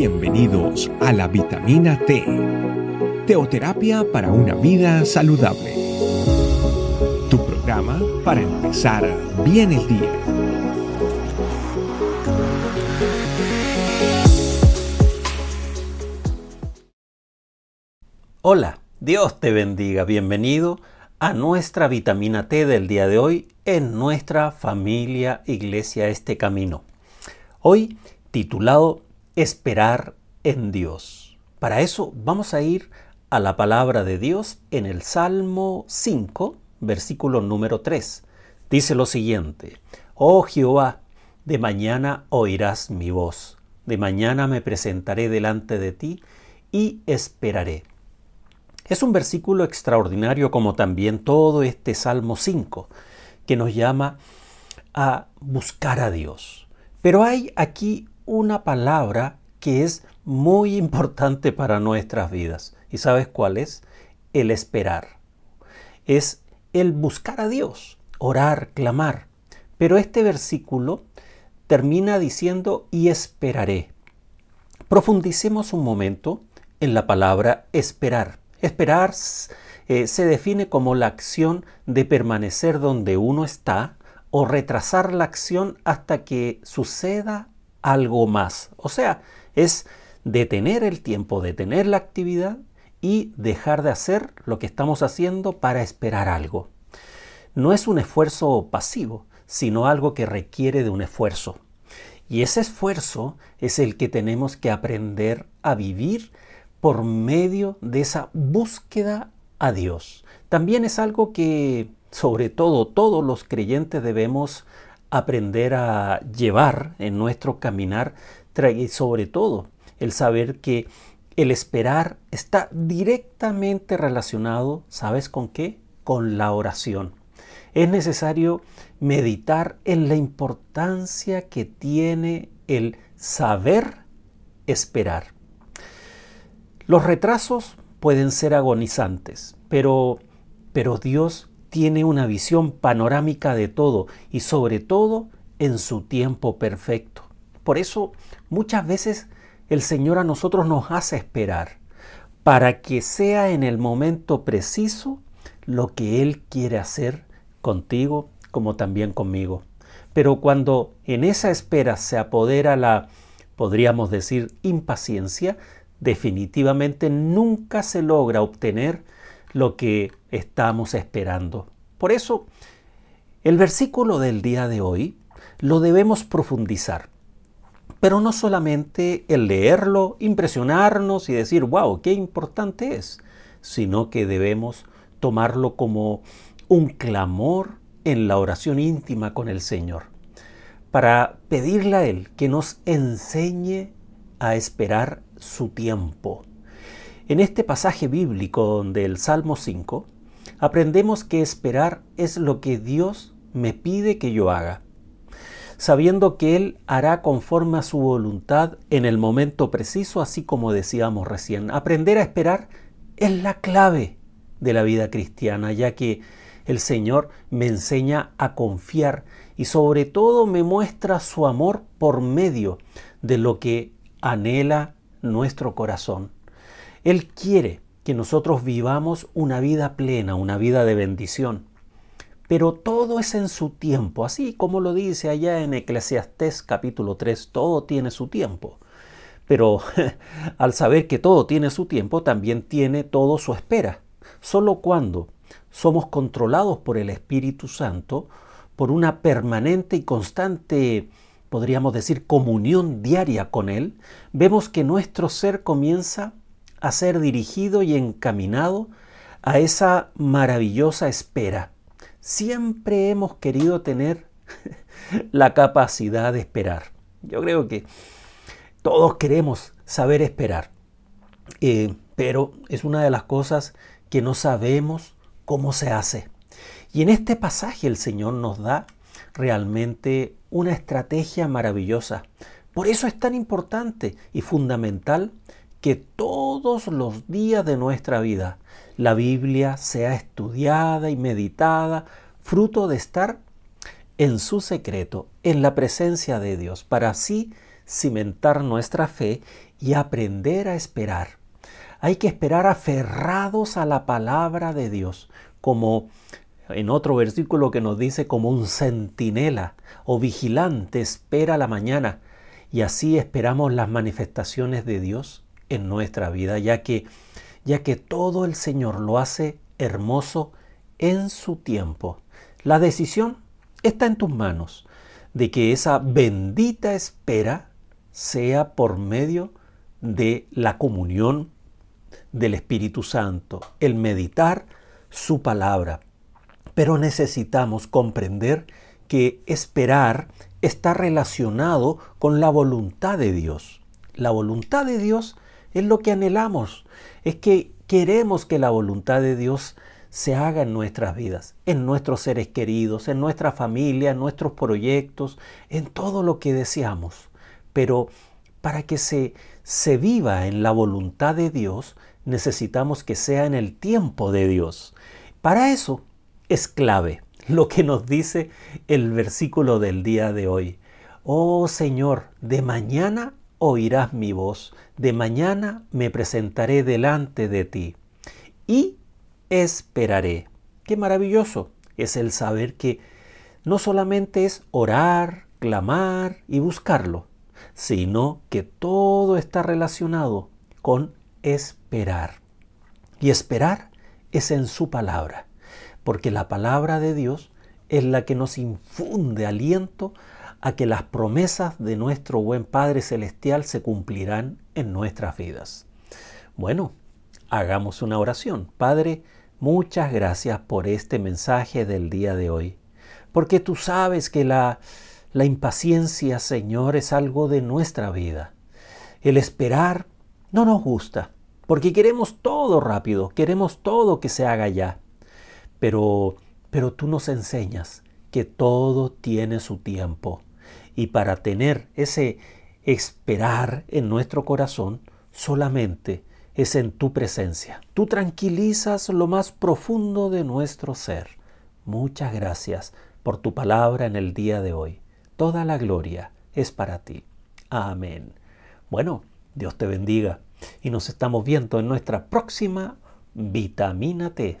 Bienvenidos 0.00 0.90
a 1.02 1.12
la 1.12 1.28
vitamina 1.28 2.00
T, 2.06 2.24
teoterapia 3.26 4.02
para 4.10 4.32
una 4.32 4.54
vida 4.54 5.04
saludable. 5.04 5.74
Tu 7.28 7.36
programa 7.44 8.00
para 8.24 8.40
empezar 8.40 9.06
bien 9.44 9.72
el 9.72 9.86
día. 9.86 10.10
Hola, 18.40 18.78
Dios 19.00 19.38
te 19.38 19.52
bendiga, 19.52 20.04
bienvenido 20.04 20.80
a 21.18 21.34
nuestra 21.34 21.88
vitamina 21.88 22.48
T 22.48 22.64
del 22.64 22.88
día 22.88 23.06
de 23.06 23.18
hoy 23.18 23.48
en 23.66 23.98
nuestra 23.98 24.50
familia 24.50 25.42
Iglesia 25.44 26.08
Este 26.08 26.38
Camino. 26.38 26.84
Hoy 27.60 27.98
titulado 28.30 29.02
Esperar 29.40 30.16
en 30.44 30.70
Dios. 30.70 31.38
Para 31.60 31.80
eso 31.80 32.12
vamos 32.14 32.52
a 32.52 32.60
ir 32.60 32.90
a 33.30 33.40
la 33.40 33.56
palabra 33.56 34.04
de 34.04 34.18
Dios 34.18 34.58
en 34.70 34.84
el 34.84 35.00
Salmo 35.00 35.86
5, 35.88 36.58
versículo 36.80 37.40
número 37.40 37.80
3. 37.80 38.22
Dice 38.68 38.94
lo 38.94 39.06
siguiente, 39.06 39.78
Oh 40.14 40.42
Jehová, 40.42 41.00
de 41.46 41.56
mañana 41.56 42.26
oirás 42.28 42.90
mi 42.90 43.10
voz, 43.10 43.56
de 43.86 43.96
mañana 43.96 44.46
me 44.46 44.60
presentaré 44.60 45.30
delante 45.30 45.78
de 45.78 45.92
ti 45.92 46.22
y 46.70 47.00
esperaré. 47.06 47.84
Es 48.88 49.02
un 49.02 49.14
versículo 49.14 49.64
extraordinario 49.64 50.50
como 50.50 50.74
también 50.74 51.18
todo 51.18 51.62
este 51.62 51.94
Salmo 51.94 52.36
5, 52.36 52.90
que 53.46 53.56
nos 53.56 53.74
llama 53.74 54.18
a 54.92 55.28
buscar 55.40 55.98
a 55.98 56.10
Dios. 56.10 56.68
Pero 57.00 57.22
hay 57.22 57.54
aquí 57.56 58.09
una 58.30 58.62
palabra 58.62 59.40
que 59.58 59.82
es 59.82 60.04
muy 60.24 60.76
importante 60.76 61.50
para 61.50 61.80
nuestras 61.80 62.30
vidas. 62.30 62.76
¿Y 62.88 62.98
sabes 62.98 63.26
cuál 63.26 63.56
es? 63.56 63.82
El 64.32 64.52
esperar. 64.52 65.18
Es 66.06 66.40
el 66.72 66.92
buscar 66.92 67.40
a 67.40 67.48
Dios, 67.48 67.98
orar, 68.18 68.68
clamar. 68.68 69.26
Pero 69.78 69.98
este 69.98 70.22
versículo 70.22 71.02
termina 71.66 72.20
diciendo 72.20 72.86
y 72.92 73.08
esperaré. 73.08 73.90
Profundicemos 74.86 75.72
un 75.72 75.82
momento 75.82 76.40
en 76.78 76.94
la 76.94 77.08
palabra 77.08 77.66
esperar. 77.72 78.38
Esperar 78.60 79.12
eh, 79.88 80.06
se 80.06 80.24
define 80.24 80.68
como 80.68 80.94
la 80.94 81.08
acción 81.08 81.64
de 81.86 82.04
permanecer 82.04 82.78
donde 82.78 83.16
uno 83.16 83.44
está 83.44 83.96
o 84.30 84.44
retrasar 84.44 85.12
la 85.12 85.24
acción 85.24 85.78
hasta 85.82 86.22
que 86.22 86.60
suceda 86.62 87.49
algo 87.82 88.26
más. 88.26 88.70
O 88.76 88.88
sea, 88.88 89.22
es 89.54 89.86
detener 90.24 90.84
el 90.84 91.02
tiempo, 91.02 91.40
detener 91.40 91.86
la 91.86 91.96
actividad 91.96 92.58
y 93.00 93.32
dejar 93.36 93.82
de 93.82 93.90
hacer 93.90 94.34
lo 94.44 94.58
que 94.58 94.66
estamos 94.66 95.02
haciendo 95.02 95.58
para 95.58 95.82
esperar 95.82 96.28
algo. 96.28 96.68
No 97.54 97.72
es 97.72 97.88
un 97.88 97.98
esfuerzo 97.98 98.68
pasivo, 98.70 99.26
sino 99.46 99.86
algo 99.86 100.14
que 100.14 100.26
requiere 100.26 100.84
de 100.84 100.90
un 100.90 101.02
esfuerzo. 101.02 101.58
Y 102.28 102.42
ese 102.42 102.60
esfuerzo 102.60 103.36
es 103.58 103.80
el 103.80 103.96
que 103.96 104.08
tenemos 104.08 104.56
que 104.56 104.70
aprender 104.70 105.46
a 105.62 105.74
vivir 105.74 106.30
por 106.80 107.02
medio 107.02 107.76
de 107.80 108.00
esa 108.02 108.30
búsqueda 108.32 109.30
a 109.58 109.72
Dios. 109.72 110.24
También 110.48 110.84
es 110.84 110.98
algo 110.98 111.32
que, 111.32 111.90
sobre 112.10 112.48
todo, 112.48 112.86
todos 112.86 113.24
los 113.24 113.44
creyentes 113.44 114.02
debemos 114.02 114.64
aprender 115.10 115.74
a 115.74 116.20
llevar 116.20 116.94
en 116.98 117.18
nuestro 117.18 117.58
caminar 117.58 118.14
y 118.68 118.88
sobre 118.88 119.26
todo 119.26 119.68
el 119.98 120.12
saber 120.12 120.60
que 120.60 120.86
el 121.36 121.50
esperar 121.50 122.18
está 122.30 122.68
directamente 122.72 123.96
relacionado, 123.96 124.84
¿sabes 124.88 125.28
con 125.28 125.48
qué? 125.48 125.78
Con 126.04 126.36
la 126.36 126.52
oración. 126.52 127.14
Es 127.72 127.88
necesario 127.88 128.60
meditar 128.98 129.78
en 129.84 130.08
la 130.08 130.16
importancia 130.16 131.48
que 131.48 131.64
tiene 131.64 132.50
el 132.66 132.96
saber 133.16 133.98
esperar. 134.66 135.28
Los 136.86 137.04
retrasos 137.04 137.76
pueden 138.00 138.32
ser 138.32 138.54
agonizantes, 138.54 139.56
pero, 139.68 140.18
pero 140.72 140.98
Dios 140.98 141.49
tiene 141.70 142.04
una 142.04 142.26
visión 142.26 142.72
panorámica 142.72 143.54
de 143.54 143.68
todo 143.68 144.06
y 144.30 144.40
sobre 144.40 144.80
todo 144.80 145.28
en 145.58 145.78
su 145.78 146.02
tiempo 146.02 146.58
perfecto. 146.58 147.22
Por 147.64 147.78
eso 147.78 148.12
muchas 148.48 148.86
veces 148.86 149.28
el 149.68 149.82
Señor 149.82 150.18
a 150.18 150.24
nosotros 150.24 150.66
nos 150.66 150.90
hace 150.90 151.16
esperar 151.16 151.78
para 152.42 152.80
que 152.80 153.02
sea 153.02 153.50
en 153.50 153.62
el 153.62 153.78
momento 153.78 154.44
preciso 154.44 155.20
lo 155.64 155.88
que 155.88 156.22
Él 156.22 156.42
quiere 156.48 156.78
hacer 156.78 157.24
contigo 157.60 158.30
como 158.50 158.76
también 158.76 159.12
conmigo. 159.12 159.62
Pero 160.12 160.40
cuando 160.40 160.94
en 161.04 161.22
esa 161.22 161.50
espera 161.50 161.96
se 161.96 162.18
apodera 162.18 162.76
la, 162.76 163.08
podríamos 163.54 164.10
decir, 164.10 164.56
impaciencia, 164.62 165.56
definitivamente 166.00 167.10
nunca 167.10 167.82
se 167.82 168.02
logra 168.02 168.42
obtener 168.42 169.04
lo 169.52 169.76
que 169.76 170.12
estamos 170.30 170.94
esperando. 170.94 171.68
Por 171.98 172.12
eso, 172.12 172.46
el 173.42 173.56
versículo 173.56 174.18
del 174.18 174.42
día 174.42 174.68
de 174.68 174.80
hoy 174.80 175.16
lo 175.58 175.80
debemos 175.80 176.24
profundizar. 176.24 177.08
Pero 178.00 178.20
no 178.20 178.32
solamente 178.32 179.24
el 179.28 179.46
leerlo, 179.46 180.16
impresionarnos 180.20 181.28
y 181.28 181.34
decir, 181.34 181.64
wow, 181.64 182.00
qué 182.00 182.12
importante 182.12 182.96
es, 182.96 183.18
sino 183.60 184.08
que 184.08 184.26
debemos 184.26 184.86
tomarlo 185.20 185.76
como 185.76 186.22
un 186.68 186.88
clamor 186.88 187.72
en 188.04 188.26
la 188.28 188.38
oración 188.38 188.78
íntima 188.78 189.34
con 189.34 189.48
el 189.48 189.60
Señor, 189.60 190.04
para 190.90 191.38
pedirle 191.48 191.96
a 191.96 192.06
Él 192.06 192.30
que 192.36 192.48
nos 192.48 192.80
enseñe 192.86 193.92
a 194.38 194.54
esperar 194.54 195.22
su 195.36 195.68
tiempo, 195.68 196.44
en 197.30 197.38
este 197.38 197.62
pasaje 197.62 198.08
bíblico 198.08 198.82
del 198.82 199.16
Salmo 199.16 199.54
5, 199.54 200.04
aprendemos 200.58 201.22
que 201.22 201.42
esperar 201.42 202.02
es 202.16 202.36
lo 202.36 202.60
que 202.60 202.76
Dios 202.76 203.36
me 203.52 203.72
pide 203.72 204.18
que 204.18 204.32
yo 204.32 204.50
haga, 204.50 204.82
sabiendo 205.76 206.36
que 206.36 206.56
Él 206.56 206.80
hará 206.88 207.22
conforme 207.22 207.78
a 207.78 207.82
su 207.82 207.98
voluntad 208.00 208.78
en 208.90 209.04
el 209.04 209.16
momento 209.16 209.70
preciso, 209.70 210.20
así 210.20 210.42
como 210.42 210.72
decíamos 210.72 211.28
recién. 211.28 211.70
Aprender 211.70 212.18
a 212.18 212.22
esperar 212.22 212.68
es 213.16 213.30
la 213.30 213.60
clave 213.60 214.16
de 214.58 214.72
la 214.72 214.82
vida 214.82 215.08
cristiana, 215.08 215.72
ya 215.72 215.94
que 215.94 216.22
el 216.66 216.80
Señor 216.80 217.28
me 217.48 217.68
enseña 217.68 218.32
a 218.38 218.56
confiar 218.56 219.24
y 219.56 219.66
sobre 219.66 220.04
todo 220.04 220.46
me 220.46 220.64
muestra 220.64 221.20
su 221.20 221.46
amor 221.46 221.84
por 221.96 222.22
medio 222.22 222.78
de 223.22 223.38
lo 223.38 223.60
que 223.60 223.92
anhela 224.20 224.96
nuestro 225.22 225.76
corazón. 225.76 226.32
Él 227.02 227.28
quiere 227.28 227.80
que 228.04 228.12
nosotros 228.12 228.62
vivamos 228.62 229.28
una 229.32 229.58
vida 229.60 229.96
plena, 229.96 230.34
una 230.34 230.58
vida 230.58 230.84
de 230.84 230.94
bendición. 230.94 231.64
Pero 232.46 232.74
todo 232.74 233.18
es 233.20 233.34
en 233.34 233.48
su 233.48 233.70
tiempo, 233.70 234.24
así 234.24 234.52
como 234.52 234.80
lo 234.80 234.92
dice 234.92 235.30
allá 235.30 235.62
en 235.62 235.72
Eclesiastés 235.72 236.62
capítulo 236.62 237.16
3, 237.16 237.50
todo 237.52 237.84
tiene 237.84 238.10
su 238.10 238.26
tiempo. 238.26 238.78
Pero 239.46 239.80
al 240.58 240.74
saber 240.74 241.06
que 241.06 241.18
todo 241.18 241.46
tiene 241.46 241.70
su 241.70 241.86
tiempo, 241.86 242.22
también 242.22 242.62
tiene 242.62 243.02
todo 243.02 243.38
su 243.38 243.54
espera. 243.54 244.00
Solo 244.42 244.80
cuando 244.80 245.28
somos 245.70 246.06
controlados 246.08 246.78
por 246.78 246.98
el 246.98 247.08
Espíritu 247.08 247.66
Santo, 247.66 248.28
por 248.76 248.90
una 248.90 249.22
permanente 249.22 249.96
y 249.96 250.02
constante, 250.02 251.08
podríamos 251.48 251.94
decir, 251.94 252.26
comunión 252.26 253.02
diaria 253.02 253.50
con 253.50 253.70
Él, 253.70 253.98
vemos 254.32 254.68
que 254.68 254.84
nuestro 254.84 255.30
ser 255.30 255.62
comienza 255.62 256.34
a 256.80 256.92
ser 256.92 257.20
dirigido 257.20 257.82
y 257.82 257.94
encaminado 257.94 258.88
a 259.42 259.58
esa 259.58 260.10
maravillosa 260.14 261.08
espera. 261.08 261.72
Siempre 262.20 263.10
hemos 263.10 263.36
querido 263.36 263.82
tener 263.82 264.26
la 265.32 265.54
capacidad 265.54 266.32
de 266.32 266.40
esperar. 266.40 266.84
Yo 267.22 267.40
creo 267.40 267.68
que 267.68 267.84
todos 268.82 269.16
queremos 269.16 269.72
saber 269.84 270.22
esperar, 270.22 270.70
eh, 271.60 271.94
pero 272.16 272.52
es 272.68 272.84
una 272.84 273.02
de 273.02 273.10
las 273.10 273.24
cosas 273.24 273.74
que 274.08 274.22
no 274.22 274.34
sabemos 274.34 275.14
cómo 275.44 275.72
se 275.72 275.90
hace. 275.90 276.28
Y 276.92 277.02
en 277.02 277.08
este 277.08 277.36
pasaje 277.36 277.86
el 277.86 277.96
Señor 277.96 278.34
nos 278.34 278.58
da 278.58 278.86
realmente 279.34 280.36
una 280.50 280.72
estrategia 280.72 281.48
maravillosa. 281.48 282.24
Por 282.72 282.86
eso 282.86 283.06
es 283.06 283.18
tan 283.18 283.34
importante 283.34 284.16
y 284.32 284.40
fundamental 284.42 285.32
que 285.80 285.96
todos 285.96 286.88
los 286.88 287.26
días 287.28 287.64
de 287.64 287.76
nuestra 287.76 288.20
vida 288.20 288.58
la 288.96 289.14
Biblia 289.14 289.76
sea 289.76 290.14
estudiada 290.14 291.10
y 291.10 291.16
meditada, 291.16 292.04
fruto 292.40 292.86
de 292.86 292.96
estar 292.96 293.38
en 294.18 294.38
su 294.38 294.60
secreto, 294.60 295.28
en 295.42 295.62
la 295.62 295.74
presencia 295.74 296.38
de 296.38 296.58
Dios, 296.58 296.84
para 296.84 297.08
así 297.08 297.54
cimentar 297.88 298.62
nuestra 298.62 299.08
fe 299.08 299.40
y 299.78 299.94
aprender 299.94 300.68
a 300.68 300.74
esperar. 300.74 301.38
Hay 302.00 302.16
que 302.16 302.28
esperar 302.28 302.66
aferrados 302.66 303.78
a 303.78 303.86
la 303.86 304.04
palabra 304.04 304.74
de 304.74 304.90
Dios, 304.90 305.30
como 305.62 306.08
en 306.68 306.90
otro 306.90 307.16
versículo 307.16 307.70
que 307.70 307.80
nos 307.80 307.98
dice 307.98 308.26
como 308.26 308.50
un 308.50 308.66
centinela 308.66 309.74
o 310.04 310.18
vigilante 310.18 311.00
espera 311.00 311.56
la 311.56 311.66
mañana 311.66 312.20
y 312.70 312.82
así 312.82 313.18
esperamos 313.18 313.72
las 313.72 313.88
manifestaciones 313.88 314.84
de 314.84 315.00
Dios 315.00 315.44
en 315.70 315.88
nuestra 315.88 316.28
vida, 316.28 316.58
ya 316.58 316.82
que 316.82 317.06
ya 317.64 317.82
que 317.82 317.96
todo 317.96 318.44
el 318.44 318.54
Señor 318.54 319.00
lo 319.00 319.18
hace 319.18 319.58
hermoso 319.78 320.52
en 320.98 321.30
su 321.30 321.56
tiempo. 321.56 322.18
La 322.62 322.78
decisión 322.78 323.38
está 323.82 324.06
en 324.06 324.16
tus 324.16 324.30
manos 324.30 324.86
de 325.34 325.50
que 325.50 325.72
esa 325.72 325.98
bendita 325.98 326.94
espera 326.94 327.70
sea 328.12 328.74
por 328.74 328.98
medio 328.98 329.52
de 330.00 330.48
la 330.50 330.78
comunión 330.78 331.50
del 332.32 332.54
Espíritu 332.54 333.02
Santo, 333.02 333.60
el 333.80 333.94
meditar 333.94 334.66
su 335.10 335.42
palabra. 335.42 336.00
Pero 336.74 336.98
necesitamos 336.98 337.86
comprender 337.86 338.66
que 339.08 339.42
esperar 339.46 340.28
está 340.62 340.94
relacionado 340.94 341.98
con 342.18 342.40
la 342.40 342.48
voluntad 342.48 343.18
de 343.18 343.32
Dios. 343.32 343.80
La 344.14 344.30
voluntad 344.30 344.86
de 344.86 344.98
Dios 344.98 345.36
es 345.72 345.84
lo 345.84 345.98
que 345.98 346.12
anhelamos, 346.12 346.84
es 347.24 347.36
que 347.36 347.72
queremos 347.86 348.46
que 348.46 348.58
la 348.58 348.70
voluntad 348.70 349.20
de 349.20 349.36
Dios 349.36 349.76
se 350.10 350.34
haga 350.34 350.62
en 350.62 350.72
nuestras 350.72 351.14
vidas, 351.14 351.54
en 351.66 351.86
nuestros 351.86 352.20
seres 352.20 352.48
queridos, 352.48 353.08
en 353.08 353.20
nuestra 353.20 353.52
familia, 353.52 354.10
en 354.10 354.18
nuestros 354.18 354.52
proyectos, 354.52 355.38
en 355.68 355.86
todo 355.86 356.22
lo 356.22 356.40
que 356.40 356.52
deseamos. 356.52 357.30
Pero 357.72 358.08
para 358.60 358.82
que 358.82 358.98
se, 358.98 359.34
se 359.62 359.96
viva 359.96 360.46
en 360.46 360.62
la 360.62 360.72
voluntad 360.72 361.36
de 361.36 361.50
Dios, 361.50 361.96
necesitamos 362.24 363.04
que 363.04 363.14
sea 363.14 363.46
en 363.46 363.54
el 363.54 363.76
tiempo 363.76 364.32
de 364.32 364.48
Dios. 364.48 364.94
Para 365.40 365.72
eso 365.72 366.02
es 366.48 366.66
clave 366.68 367.22
lo 367.48 367.68
que 367.68 367.84
nos 367.84 368.06
dice 368.06 368.50
el 368.88 369.12
versículo 369.12 369.78
del 369.78 370.02
día 370.02 370.32
de 370.32 370.48
hoy. 370.48 370.78
Oh 371.22 371.68
Señor, 371.68 372.24
de 372.40 372.62
mañana 372.62 373.34
oirás 373.60 374.14
mi 374.14 374.32
voz, 374.32 374.74
de 374.96 375.12
mañana 375.12 375.84
me 375.92 376.10
presentaré 376.10 376.82
delante 376.82 377.46
de 377.46 377.64
ti 377.66 377.94
y 378.66 378.96
esperaré. 379.50 380.48
Qué 380.82 380.96
maravilloso 380.96 381.70
es 381.98 382.16
el 382.16 382.32
saber 382.32 382.74
que 382.74 383.00
no 383.64 383.78
solamente 383.78 384.46
es 384.46 384.62
orar, 384.70 385.44
clamar 385.58 386.38
y 386.48 386.58
buscarlo, 386.58 387.26
sino 387.74 388.40
que 388.48 388.62
todo 388.62 389.36
está 389.36 389.62
relacionado 389.62 390.48
con 390.80 391.12
esperar. 391.42 392.40
Y 393.20 393.28
esperar 393.28 393.90
es 394.32 394.50
en 394.50 394.66
su 394.68 394.88
palabra, 394.88 395.46
porque 396.02 396.30
la 396.30 396.48
palabra 396.48 396.98
de 396.98 397.14
Dios 397.14 397.50
es 397.90 398.04
la 398.04 398.24
que 398.24 398.34
nos 398.34 398.56
infunde 398.56 399.44
aliento 399.44 400.14
a 400.60 400.72
que 400.72 400.86
las 400.86 401.02
promesas 401.04 401.74
de 401.78 401.96
nuestro 401.96 402.40
buen 402.40 402.64
Padre 402.64 403.00
Celestial 403.00 403.64
se 403.64 403.82
cumplirán 403.82 404.58
en 404.74 404.92
nuestras 404.92 405.36
vidas. 405.36 405.86
Bueno, 406.56 406.92
hagamos 407.48 408.02
una 408.02 408.18
oración. 408.18 408.70
Padre, 408.76 409.22
muchas 409.58 410.12
gracias 410.12 410.60
por 410.60 410.86
este 410.86 411.18
mensaje 411.18 411.86
del 411.86 412.10
día 412.10 412.34
de 412.34 412.50
hoy, 412.50 412.76
porque 413.32 413.60
tú 413.60 413.74
sabes 413.74 414.28
que 414.28 414.44
la, 414.44 414.80
la 415.32 415.44
impaciencia, 415.46 416.38
Señor, 416.38 416.96
es 416.96 417.12
algo 417.12 417.48
de 417.48 417.62
nuestra 417.62 418.10
vida. 418.10 418.52
El 419.22 419.38
esperar 419.38 420.06
no 420.52 420.66
nos 420.66 420.82
gusta, 420.82 421.30
porque 421.66 421.92
queremos 421.92 422.38
todo 422.42 422.80
rápido, 422.80 423.30
queremos 423.30 423.78
todo 423.78 424.20
que 424.20 424.28
se 424.28 424.46
haga 424.46 424.68
ya. 424.68 424.98
Pero, 425.78 426.36
pero 426.68 426.92
tú 426.92 427.06
nos 427.06 427.28
enseñas 427.30 428.02
que 428.30 428.44
todo 428.44 429.10
tiene 429.10 429.60
su 429.60 429.78
tiempo 429.78 430.42
y 430.94 431.08
para 431.08 431.36
tener 431.36 431.88
ese 431.94 432.38
esperar 432.82 433.84
en 433.88 434.08
nuestro 434.08 434.44
corazón 434.44 435.00
solamente 435.32 436.24
es 436.54 436.74
en 436.74 436.92
tu 436.92 437.12
presencia. 437.12 437.80
Tú 437.94 438.06
tranquilizas 438.06 439.08
lo 439.08 439.26
más 439.26 439.52
profundo 439.52 440.30
de 440.30 440.44
nuestro 440.44 440.94
ser. 440.94 441.38
Muchas 441.84 442.34
gracias 442.34 442.92
por 443.22 443.38
tu 443.38 443.54
palabra 443.54 444.06
en 444.06 444.16
el 444.16 444.34
día 444.34 444.60
de 444.60 444.72
hoy. 444.72 445.00
Toda 445.36 445.64
la 445.64 445.78
gloria 445.78 446.32
es 446.54 446.70
para 446.70 446.98
ti. 446.98 447.24
Amén. 447.70 448.32
Bueno, 448.90 449.22
Dios 449.54 449.76
te 449.76 449.86
bendiga 449.86 450.40
y 450.82 450.90
nos 450.90 451.08
estamos 451.08 451.44
viendo 451.44 451.78
en 451.78 451.88
nuestra 451.88 452.26
próxima 452.26 452.96
vitamina 453.34 454.34
T. 454.34 454.60